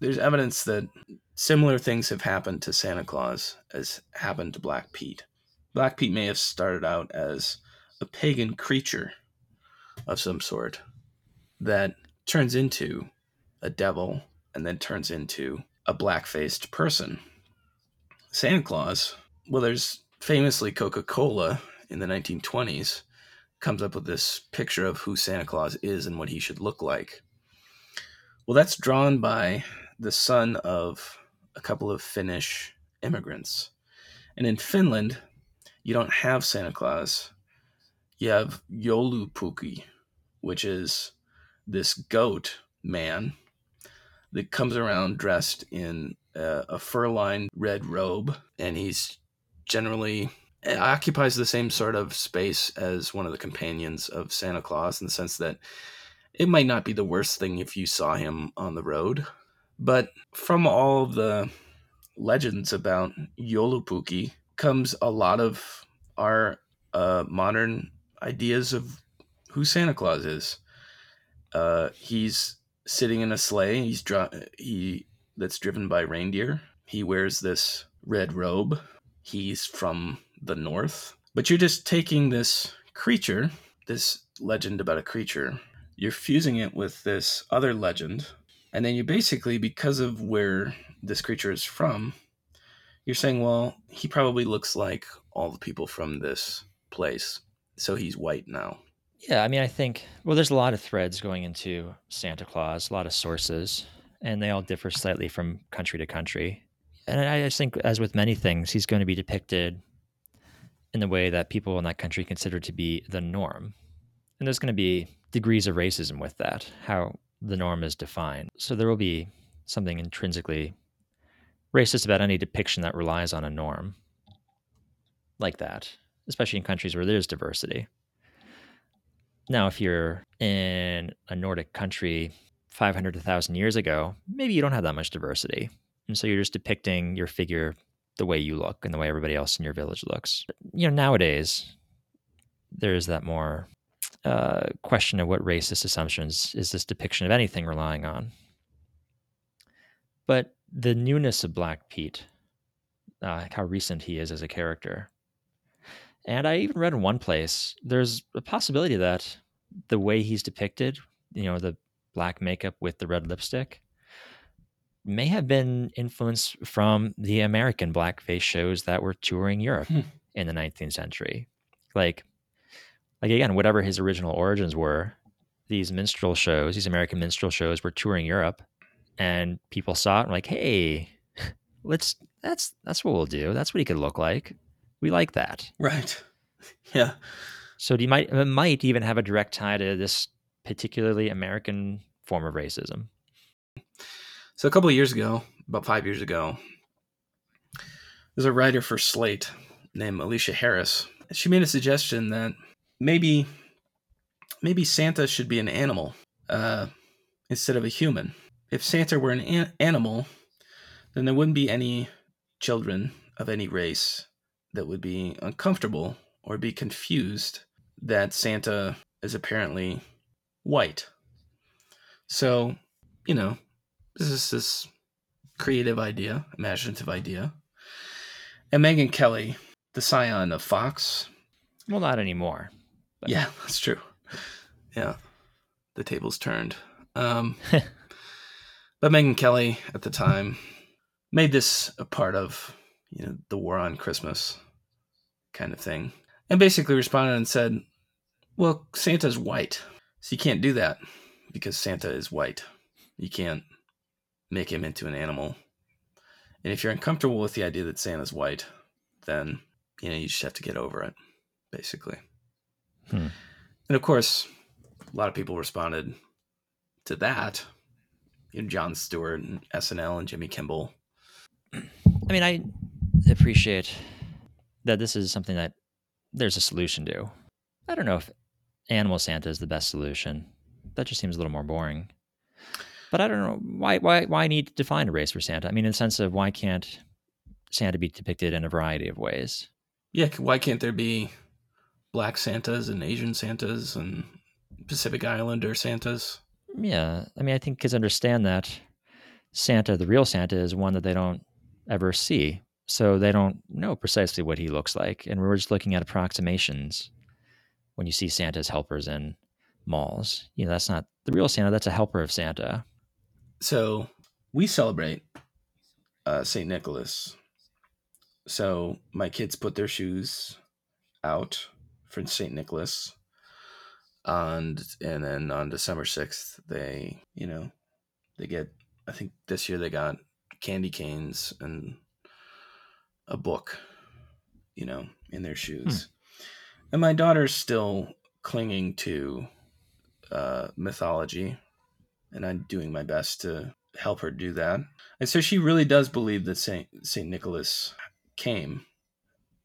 [0.00, 0.88] There's evidence that
[1.36, 5.24] similar things have happened to Santa Claus as happened to Black Pete.
[5.72, 7.58] Black Pete may have started out as
[8.00, 9.12] a pagan creature
[10.06, 10.80] of some sort
[11.60, 11.94] that
[12.26, 13.08] turns into
[13.62, 14.20] a devil
[14.54, 17.18] and then turns into a black faced person.
[18.30, 19.16] Santa Claus,
[19.48, 23.02] well, there's famously Coca Cola in the 1920s
[23.60, 26.82] comes up with this picture of who Santa Claus is and what he should look
[26.82, 27.22] like.
[28.46, 29.64] Well, that's drawn by
[29.98, 31.18] the son of
[31.56, 33.70] a couple of Finnish immigrants.
[34.36, 35.18] And in Finland,
[35.82, 37.30] you don't have Santa Claus.
[38.18, 39.84] You have Joulupukki,
[40.40, 41.12] which is
[41.66, 43.34] this goat man
[44.34, 49.18] that comes around dressed in a, a fur-lined red robe, and he's
[49.64, 50.28] generally
[50.66, 55.06] occupies the same sort of space as one of the companions of Santa Claus in
[55.06, 55.58] the sense that
[56.32, 59.26] it might not be the worst thing if you saw him on the road.
[59.78, 61.50] But from all the
[62.16, 65.84] legends about Joulupukki comes a lot of
[66.16, 66.58] our
[66.92, 67.90] uh, modern
[68.22, 69.02] ideas of
[69.50, 70.58] who Santa Claus is.
[71.52, 73.82] Uh, he's sitting in a sleigh.
[73.84, 76.62] He's dri- he that's driven by reindeer.
[76.86, 78.78] He wears this red robe.
[79.22, 81.14] He's from the north.
[81.34, 83.50] But you're just taking this creature,
[83.86, 85.60] this legend about a creature,
[85.96, 88.28] you're fusing it with this other legend
[88.72, 92.12] And then you basically, because of where this creature is from,
[93.06, 97.40] you're saying, well, he probably looks like all the people from this place.
[97.78, 98.78] So he's white now.
[99.28, 102.90] Yeah, I mean, I think, well, there's a lot of threads going into Santa Claus,
[102.90, 103.86] a lot of sources,
[104.20, 106.62] and they all differ slightly from country to country.
[107.06, 109.80] And I just think, as with many things, he's going to be depicted
[110.92, 113.74] in the way that people in that country consider to be the norm.
[114.38, 118.50] And there's going to be degrees of racism with that, how the norm is defined.
[118.58, 119.28] So there will be
[119.66, 120.74] something intrinsically
[121.74, 123.94] racist about any depiction that relies on a norm
[125.38, 125.90] like that,
[126.28, 127.88] especially in countries where there's diversity.
[129.48, 132.32] Now, if you're in a Nordic country
[132.70, 135.70] 500 to 1,000 years ago, maybe you don't have that much diversity.
[136.08, 137.74] And so you're just depicting your figure
[138.16, 140.44] the way you look and the way everybody else in your village looks.
[140.72, 141.76] You know, nowadays,
[142.72, 143.68] there is that more
[144.24, 148.30] uh, question of what racist assumptions is this depiction of anything relying on.
[150.26, 152.24] But the newness of Black Pete,
[153.22, 155.10] uh, how recent he is as a character.
[156.26, 159.36] And I even read in one place there's a possibility that
[159.88, 160.98] the way he's depicted,
[161.32, 161.76] you know, the
[162.14, 163.82] black makeup with the red lipstick,
[165.04, 170.00] may have been influenced from the American blackface shows that were touring Europe hmm.
[170.34, 171.48] in the 19th century.
[171.94, 172.24] Like,
[173.20, 175.14] like again, whatever his original origins were,
[175.68, 178.62] these minstrel shows, these American minstrel shows were touring Europe
[179.18, 181.08] and people saw it and like, hey,
[181.84, 183.52] let's that's that's what we'll do.
[183.52, 184.56] That's what he could look like.
[185.04, 185.70] We like that.
[185.78, 186.22] Right.
[186.94, 187.14] Yeah.
[187.76, 190.28] So you might it might even have a direct tie to this
[190.64, 193.08] particularly American form of racism.
[194.56, 196.56] So a couple of years ago, about five years ago,
[198.34, 199.50] there's a writer for Slate
[199.92, 201.06] named Aisha Harris.
[201.32, 202.52] She made a suggestion that
[202.98, 203.44] maybe
[204.62, 206.14] maybe Santa should be an animal
[206.48, 206.86] uh,
[207.50, 208.34] instead of a human
[208.70, 210.26] if Santa were an, an animal,
[211.14, 212.08] then there wouldn't be any
[212.60, 214.26] children of any race
[214.74, 217.60] that would be uncomfortable or be confused
[218.02, 220.00] that Santa is apparently
[220.62, 221.08] white.
[222.26, 222.76] So,
[223.26, 223.56] you know,
[224.16, 224.88] this is this
[225.58, 227.54] creative idea, imaginative idea.
[228.70, 229.56] And Megyn Kelly,
[229.94, 231.28] the scion of Fox.
[231.88, 232.70] Well, not anymore.
[233.20, 233.30] But.
[233.30, 233.98] Yeah, that's true.
[234.94, 235.16] Yeah,
[235.94, 236.76] the tables turned.
[237.14, 237.56] Um,
[239.04, 240.56] But Megyn Kelly at the time
[241.30, 242.74] made this a part of
[243.10, 244.56] you know the war on Christmas
[245.54, 246.12] kind of thing,
[246.50, 247.80] and basically responded and said,
[248.56, 249.80] "Well, Santa's white,
[250.20, 250.98] so you can't do that
[251.52, 252.64] because Santa is white.
[253.16, 253.62] You can't
[254.50, 255.56] make him into an animal.
[256.62, 258.66] And if you're uncomfortable with the idea that Santa's white,
[259.24, 259.60] then
[260.02, 261.14] you know you just have to get over it,
[261.70, 262.18] basically."
[263.10, 263.28] Hmm.
[263.88, 264.46] And of course,
[265.12, 266.14] a lot of people responded
[267.06, 267.64] to that
[268.54, 270.94] you know, Jon Stewart and SNL and Jimmy Kimmel.
[271.74, 272.62] I mean, I
[273.28, 273.92] appreciate
[274.84, 275.72] that this is something that
[276.32, 277.30] there's a solution to.
[277.88, 278.30] I don't know if
[278.90, 280.46] Animal Santa is the best solution.
[280.96, 282.10] That just seems a little more boring.
[283.10, 285.68] But I don't know why why why need to define a race for Santa?
[285.68, 286.98] I mean, in the sense of why can't
[287.70, 289.68] Santa be depicted in a variety of ways?
[290.12, 291.30] Yeah, why can't there be
[292.12, 294.24] black Santas and Asian Santas and
[294.86, 296.40] Pacific Islander Santas?
[296.76, 298.80] Yeah, I mean, I think kids understand that
[299.52, 301.42] Santa, the real Santa, is one that they don't
[301.88, 305.94] ever see, so they don't know precisely what he looks like, and we're just looking
[305.94, 307.10] at approximations
[307.94, 309.36] when you see Santa's helpers in
[309.86, 310.48] malls.
[310.56, 312.84] You know, that's not the real Santa; that's a helper of Santa.
[313.60, 314.08] So
[314.52, 315.22] we celebrate
[316.26, 317.36] uh, Saint Nicholas.
[318.46, 320.58] So my kids put their shoes
[321.22, 321.68] out
[322.10, 323.14] for Saint Nicholas
[324.24, 327.70] and and then on December sixth, they you know
[328.38, 328.68] they get
[329.06, 330.16] I think this year they got
[330.60, 331.96] candy canes and
[333.28, 333.78] a book,
[334.74, 336.04] you know, in their shoes.
[336.04, 336.44] Hmm.
[336.92, 338.08] And my daughter's still
[338.42, 339.46] clinging to
[340.30, 341.56] uh, mythology,
[342.32, 344.80] and I'm doing my best to help her do that.
[345.20, 347.94] And so she really does believe that Saint Saint Nicholas
[348.36, 348.86] came,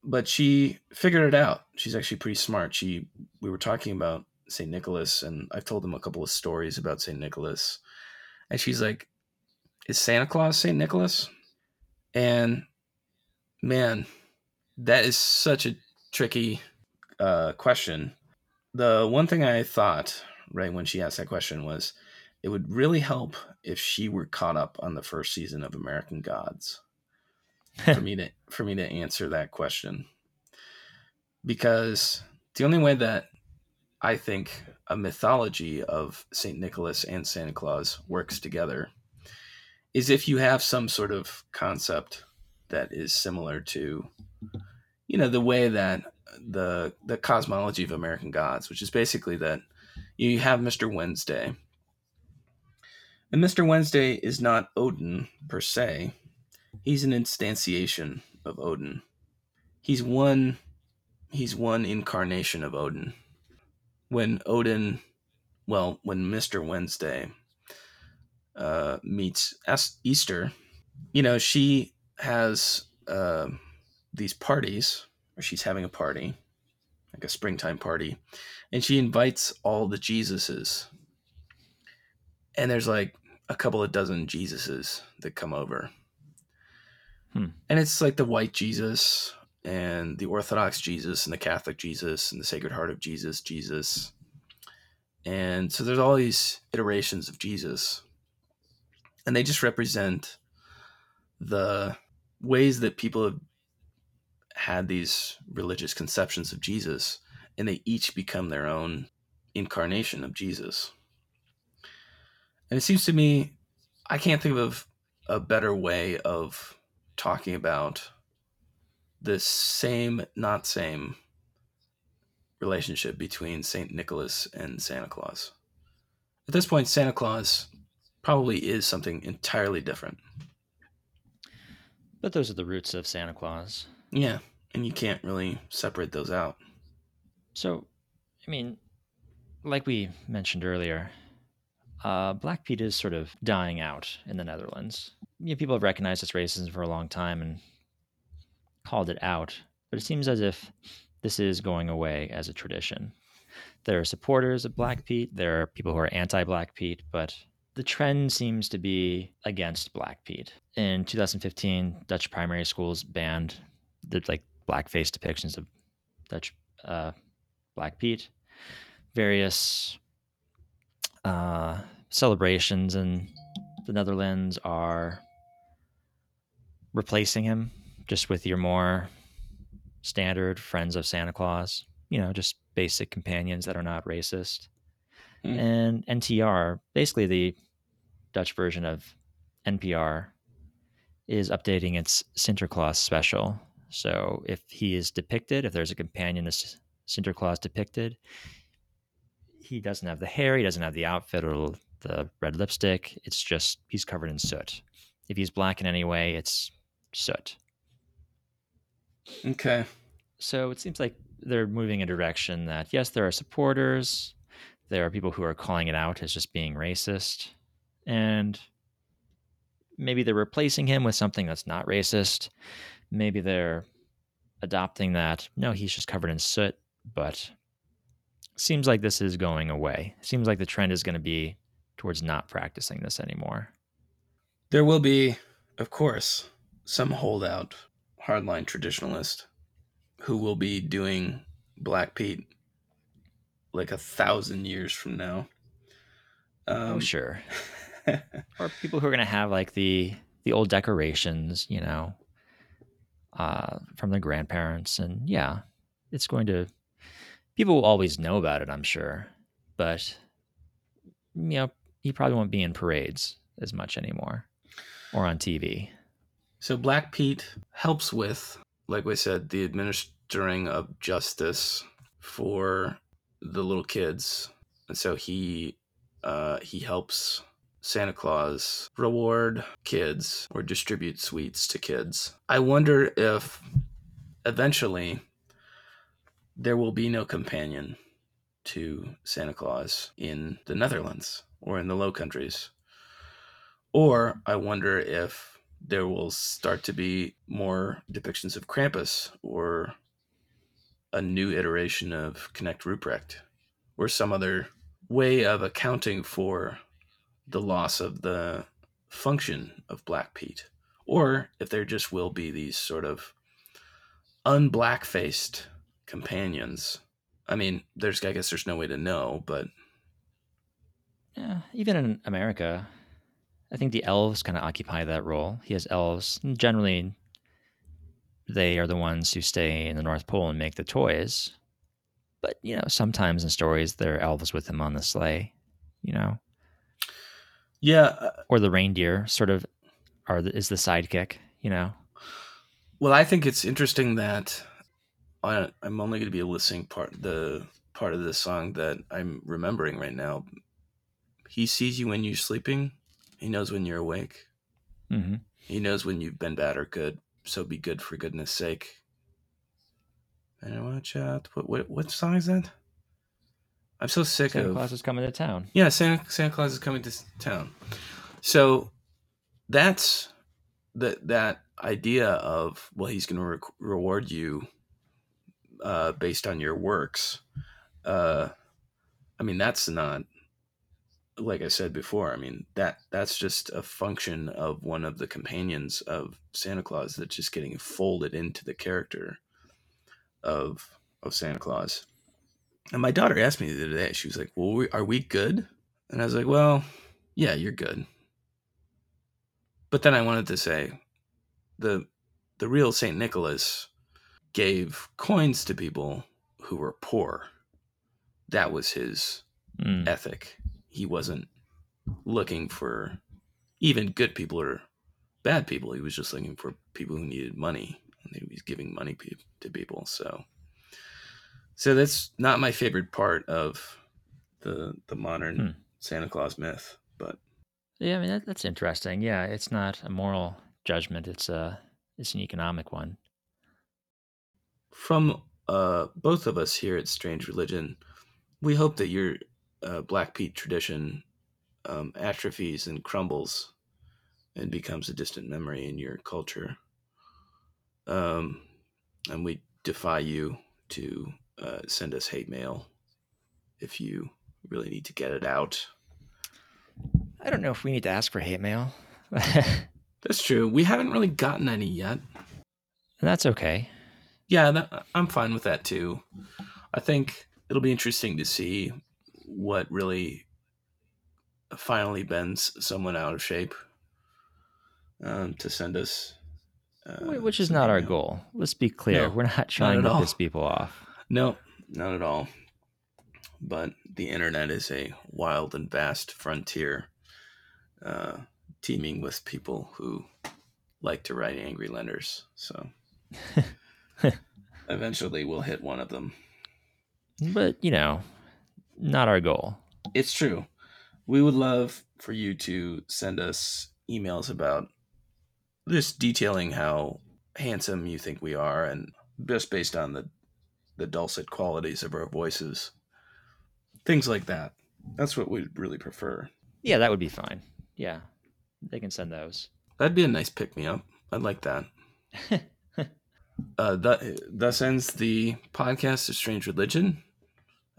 [0.04, 1.64] but she figured it out.
[1.76, 2.74] She's actually pretty smart.
[2.74, 3.08] She
[3.42, 4.70] we were talking about St.
[4.70, 7.20] Nicholas, and I've told them a couple of stories about St.
[7.20, 7.80] Nicholas.
[8.50, 9.08] And she's like,
[9.88, 10.78] Is Santa Claus St.
[10.78, 11.30] Nicholas?
[12.14, 12.64] And
[13.62, 14.06] man,
[14.78, 15.76] that is such a
[16.12, 16.62] tricky
[17.20, 18.14] uh, question.
[18.74, 21.94] The one thing I thought right when she asked that question was
[22.42, 26.22] it would really help if she were caught up on the first season of American
[26.22, 26.82] Gods
[27.84, 30.06] for me to for me to answer that question
[31.46, 32.22] because
[32.56, 33.26] the only way that
[34.02, 36.58] I think a mythology of St.
[36.58, 38.90] Nicholas and Santa Claus works together
[39.94, 42.24] is if you have some sort of concept
[42.70, 44.08] that is similar to
[45.08, 46.04] you know the way that
[46.48, 49.62] the the cosmology of American gods, which is basically that
[50.18, 50.92] you have Mr.
[50.92, 51.56] Wednesday.
[53.32, 53.66] And Mr.
[53.66, 56.14] Wednesday is not Odin per se.
[56.84, 59.02] He's an instantiation of Odin.
[59.82, 60.58] He's one
[61.32, 63.14] he's one incarnation of Odin.
[64.10, 65.00] When Odin
[65.68, 66.66] well, when Mr.
[66.66, 67.32] Wednesday
[68.56, 69.54] uh, meets
[70.04, 70.52] Easter,
[71.14, 73.48] you know, she has uh,
[74.14, 75.06] these parties,
[75.38, 76.36] or she's having a party,
[77.14, 78.18] like a springtime party,
[78.72, 80.88] and she invites all the Jesuses.
[82.56, 83.16] And there's like
[83.48, 85.90] a couple of dozen Jesuses that come over.
[87.34, 87.48] Hmm.
[87.70, 92.40] And it's like the white Jesus and the Orthodox Jesus and the Catholic Jesus and
[92.40, 94.12] the Sacred Heart of Jesus, Jesus.
[95.26, 98.02] And so there's all these iterations of Jesus.
[99.26, 100.38] And they just represent
[101.40, 101.96] the
[102.42, 103.40] ways that people have
[104.56, 107.20] had these religious conceptions of Jesus,
[107.58, 109.08] and they each become their own
[109.56, 110.92] incarnation of Jesus.
[112.70, 113.54] And it seems to me,
[114.10, 114.86] I can't think of
[115.28, 116.78] a better way of
[117.18, 118.12] talking about
[119.22, 121.16] this same, not same
[122.62, 123.92] relationship between St.
[123.92, 125.52] Nicholas and Santa Claus.
[126.48, 127.68] At this point, Santa Claus
[128.22, 130.18] probably is something entirely different.
[132.22, 133.88] But those are the roots of Santa Claus.
[134.12, 134.40] Yeah,
[134.74, 136.58] and you can't really separate those out.
[137.54, 137.86] So,
[138.48, 138.78] I mean,
[139.64, 141.12] like we mentioned earlier,
[142.04, 145.12] uh, Black Pete is sort of dying out in the Netherlands.
[145.40, 147.60] You know, people have recognized its racism for a long time and
[148.86, 149.58] called it out,
[149.90, 150.72] but it seems as if
[151.22, 153.12] this is going away as a tradition.
[153.86, 157.36] There are supporters of Black Pete, there are people who are anti Black Pete, but
[157.76, 160.54] the trend seems to be against Black Pete.
[160.76, 163.56] In 2015, Dutch primary schools banned
[164.08, 165.66] the like blackface depictions of
[166.30, 166.56] Dutch
[166.86, 167.12] uh,
[167.76, 168.30] Black Pete.
[169.16, 169.98] Various
[171.26, 173.28] uh, celebrations in
[173.86, 175.20] the Netherlands are
[176.94, 177.72] replacing him
[178.08, 179.10] just with your more
[180.02, 184.68] standard friends of Santa Claus, you know, just basic companions that are not racist.
[185.46, 185.58] Mm.
[185.58, 187.56] And NTR, basically the
[188.34, 189.16] Dutch version of
[189.66, 190.28] NPR
[191.28, 193.60] is updating its Sinterklaas special.
[193.90, 196.78] So if he is depicted, if there's a companion as
[197.08, 198.18] Sinterklaas depicted,
[199.62, 203.20] he doesn't have the hair, he doesn't have the outfit or the red lipstick.
[203.24, 204.82] It's just he's covered in soot.
[205.28, 206.72] If he's black in any way, it's
[207.14, 207.56] soot.
[209.46, 209.86] Okay.
[210.40, 214.34] So it seems like they're moving in a direction that yes, there are supporters,
[214.90, 217.50] there are people who are calling it out as just being racist,
[218.06, 218.60] and
[219.98, 222.50] maybe they're replacing him with something that's not racist.
[223.12, 223.86] Maybe they're
[224.62, 225.48] adopting that.
[225.56, 226.76] No, he's just covered in soot,
[227.14, 227.50] but
[228.56, 230.16] seems like this is going away.
[230.22, 231.58] Seems like the trend is going to be
[231.98, 233.70] towards not practicing this anymore.
[234.72, 235.38] There will be,
[235.78, 236.50] of course,
[236.86, 237.76] some holdout
[238.26, 239.46] hardline traditionalist
[240.22, 241.42] who will be doing
[241.78, 242.46] Black Pete
[243.74, 245.48] like a thousand years from now.
[246.68, 247.42] Oh, um, oh, sure.
[248.08, 250.14] or people who are going to have like the
[250.44, 252.14] the old decorations, you know,
[253.38, 255.60] uh, from the grandparents, and yeah,
[256.12, 256.68] it's going to.
[257.56, 259.28] People will always know about it, I'm sure,
[259.76, 260.18] but
[261.36, 264.46] you know, he probably won't be in parades as much anymore,
[265.14, 265.90] or on TV.
[266.60, 268.58] So Black Pete helps with,
[268.88, 271.84] like we said, the administering of justice
[272.20, 272.98] for
[273.42, 274.50] the little kids,
[274.88, 275.78] and so he
[276.24, 277.44] uh, he helps
[277.82, 282.36] Santa Claus reward kids or distribute sweets to kids.
[282.48, 283.62] I wonder if
[284.46, 285.22] eventually
[286.58, 287.96] there will be no companion
[288.66, 292.70] to Santa Claus in the Netherlands or in the Low Countries.
[293.94, 299.96] Or I wonder if there will start to be more depictions of Krampus or
[301.12, 303.38] a new iteration of Knecht Ruprecht
[303.98, 304.68] or some other
[305.08, 306.80] way of accounting for
[307.48, 308.66] the loss of the
[309.08, 310.70] function of Black Pete.
[311.06, 313.34] Or if there just will be these sort of
[314.46, 315.68] unblack faced
[316.06, 317.00] companions.
[317.48, 319.68] I mean, there's I guess there's no way to know, but
[321.36, 322.88] yeah, even in America,
[323.72, 325.60] I think the elves kind of occupy that role.
[325.64, 326.40] He has elves.
[326.54, 327.14] Generally,
[328.50, 331.52] they are the ones who stay in the North Pole and make the toys.
[332.42, 335.54] But, you know, sometimes in stories, there are elves with them on the sleigh,
[336.02, 336.40] you know?
[337.82, 338.16] Yeah.
[338.20, 339.66] Uh, or the reindeer, sort of
[340.28, 341.38] are the, is the sidekick.
[341.62, 341.92] You know.
[343.02, 344.64] Well, I think it's interesting that
[345.44, 349.42] I, I'm only going to be listening part the part of this song that I'm
[349.44, 350.46] remembering right now.
[351.50, 352.94] He sees you when you're sleeping.
[353.38, 354.46] He knows when you're awake.
[355.12, 355.36] Mm-hmm.
[355.58, 357.20] He knows when you've been bad or good.
[357.50, 359.02] So be good for goodness sake.
[360.62, 361.48] And watch out.
[361.54, 362.70] What what what song is that?
[364.00, 365.68] I'm so sick Santa of Santa Claus is coming to town.
[365.74, 365.90] yeah.
[365.90, 367.72] Santa Santa Claus is coming to town.
[368.42, 368.92] So
[369.68, 370.30] that's
[370.96, 374.68] that that idea of well, he's going to re- reward you
[375.84, 377.40] uh, based on your works.
[378.06, 378.50] Uh,
[379.40, 380.22] I mean, that's not
[381.40, 382.34] like I said before.
[382.34, 387.16] I mean that that's just a function of one of the companions of Santa Claus
[387.16, 389.38] that's just getting folded into the character
[390.44, 390.90] of
[391.24, 392.06] of Santa Claus.
[392.92, 394.14] And my daughter asked me the other day.
[394.14, 395.68] She was like, "Well, we, are we good?"
[396.10, 396.84] And I was like, "Well,
[397.36, 398.06] yeah, you're good."
[399.92, 401.00] But then I wanted to say,
[401.78, 402.06] the
[402.58, 403.88] the real Saint Nicholas
[404.54, 406.26] gave coins to people
[406.64, 407.48] who were poor.
[408.50, 409.44] That was his
[409.80, 410.08] Mm.
[410.10, 410.59] ethic.
[410.90, 411.48] He wasn't
[412.26, 413.20] looking for
[413.82, 414.82] even good people or
[415.44, 415.94] bad people.
[415.94, 419.38] He was just looking for people who needed money, and he was giving money pe-
[419.62, 420.06] to people.
[420.06, 420.44] So,
[421.76, 423.98] so that's not my favorite part of
[424.62, 425.82] the the modern Hmm.
[426.00, 426.98] Santa Claus myth.
[427.18, 427.40] But
[428.00, 429.22] Yeah, I mean that, that's interesting.
[429.22, 431.80] Yeah, it's not a moral judgment; it's a
[432.18, 433.18] it's an economic one.
[434.94, 437.98] from uh, both of us here at Strange Religion,
[438.62, 439.38] we hope that your
[439.84, 441.24] uh, Black Pete tradition
[441.86, 443.74] um, atrophies and crumbles
[444.56, 446.78] and becomes a distant memory in your culture.
[448.08, 448.62] Um,
[449.30, 450.58] and we defy you
[450.90, 452.88] to uh, send us hate mail
[453.80, 454.30] if you
[454.70, 455.86] really need to get it out.
[457.42, 458.94] I don't know if we need to ask for hate mail.
[459.32, 460.68] That's true.
[460.68, 462.20] We haven't really gotten any yet.
[463.22, 463.90] that's okay.
[464.50, 466.22] Yeah, that, I'm fine with that too.
[466.94, 468.92] I think it'll be interesting to see
[469.50, 470.46] what really
[471.76, 473.74] finally bends someone out of shape
[475.24, 476.34] um, to send us.
[477.06, 478.10] Uh, Which is not our email.
[478.10, 478.42] goal.
[478.54, 479.28] Let's be clear.
[479.28, 481.06] No, We're not trying at to piss people off.
[481.30, 481.58] No,
[481.90, 482.48] not at all.
[483.62, 487.06] But the internet is a wild and vast frontier,
[488.06, 488.38] uh,
[488.82, 490.26] teeming with people who
[491.02, 492.44] like to write angry letters.
[492.56, 492.90] So
[494.90, 496.34] eventually we'll hit one of them.
[497.54, 498.22] But, you know,
[499.00, 499.78] not our goal.
[500.14, 500.66] It's true.
[501.28, 504.88] We would love for you to send us emails about
[505.88, 507.20] just detailing how
[507.56, 509.12] handsome you think we are and
[509.46, 510.30] just based on the
[510.98, 512.92] the dulcet qualities of our voices.
[514.06, 514.74] Things like that.
[515.16, 516.50] That's what we'd really prefer.
[516.82, 517.62] Yeah, that would be fine.
[517.96, 518.20] Yeah,
[518.82, 519.70] they can send those.
[519.98, 521.06] That'd be a nice pick me up.
[521.32, 521.86] I'd like that.
[523.78, 527.22] Uh, that thus ends the podcast of Strange Religion.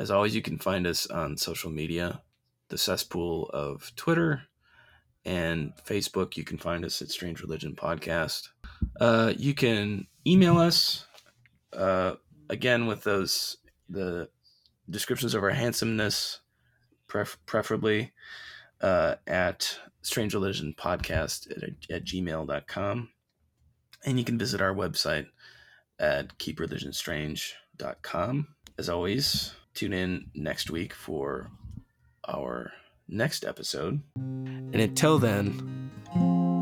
[0.00, 2.22] As always, you can find us on social media,
[2.70, 4.44] the cesspool of Twitter
[5.26, 6.38] and Facebook.
[6.38, 8.48] You can find us at Strange Religion Podcast.
[8.98, 11.04] Uh, you can email us
[11.74, 12.14] uh,
[12.48, 13.58] again with those
[13.90, 14.30] the
[14.88, 16.40] descriptions of our handsomeness,
[17.06, 18.12] pref- preferably
[18.80, 21.62] uh, at Strange Religion Podcast at,
[21.94, 23.10] at gmail.com.
[24.06, 25.26] And you can visit our website
[25.98, 28.48] at keepreligionsstrange.com.
[28.78, 31.50] As always, tune in next week for
[32.28, 32.72] our
[33.08, 34.00] next episode.
[34.16, 35.90] And until then,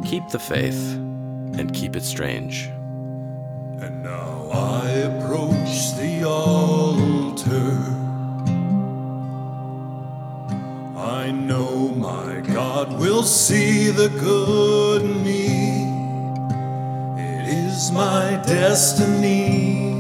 [0.07, 0.95] keep the faith
[1.59, 2.65] and keep it strange.
[3.81, 7.77] And now I approach the altar.
[10.97, 15.87] I know my God will see the good in me.
[17.23, 19.98] It is my destiny.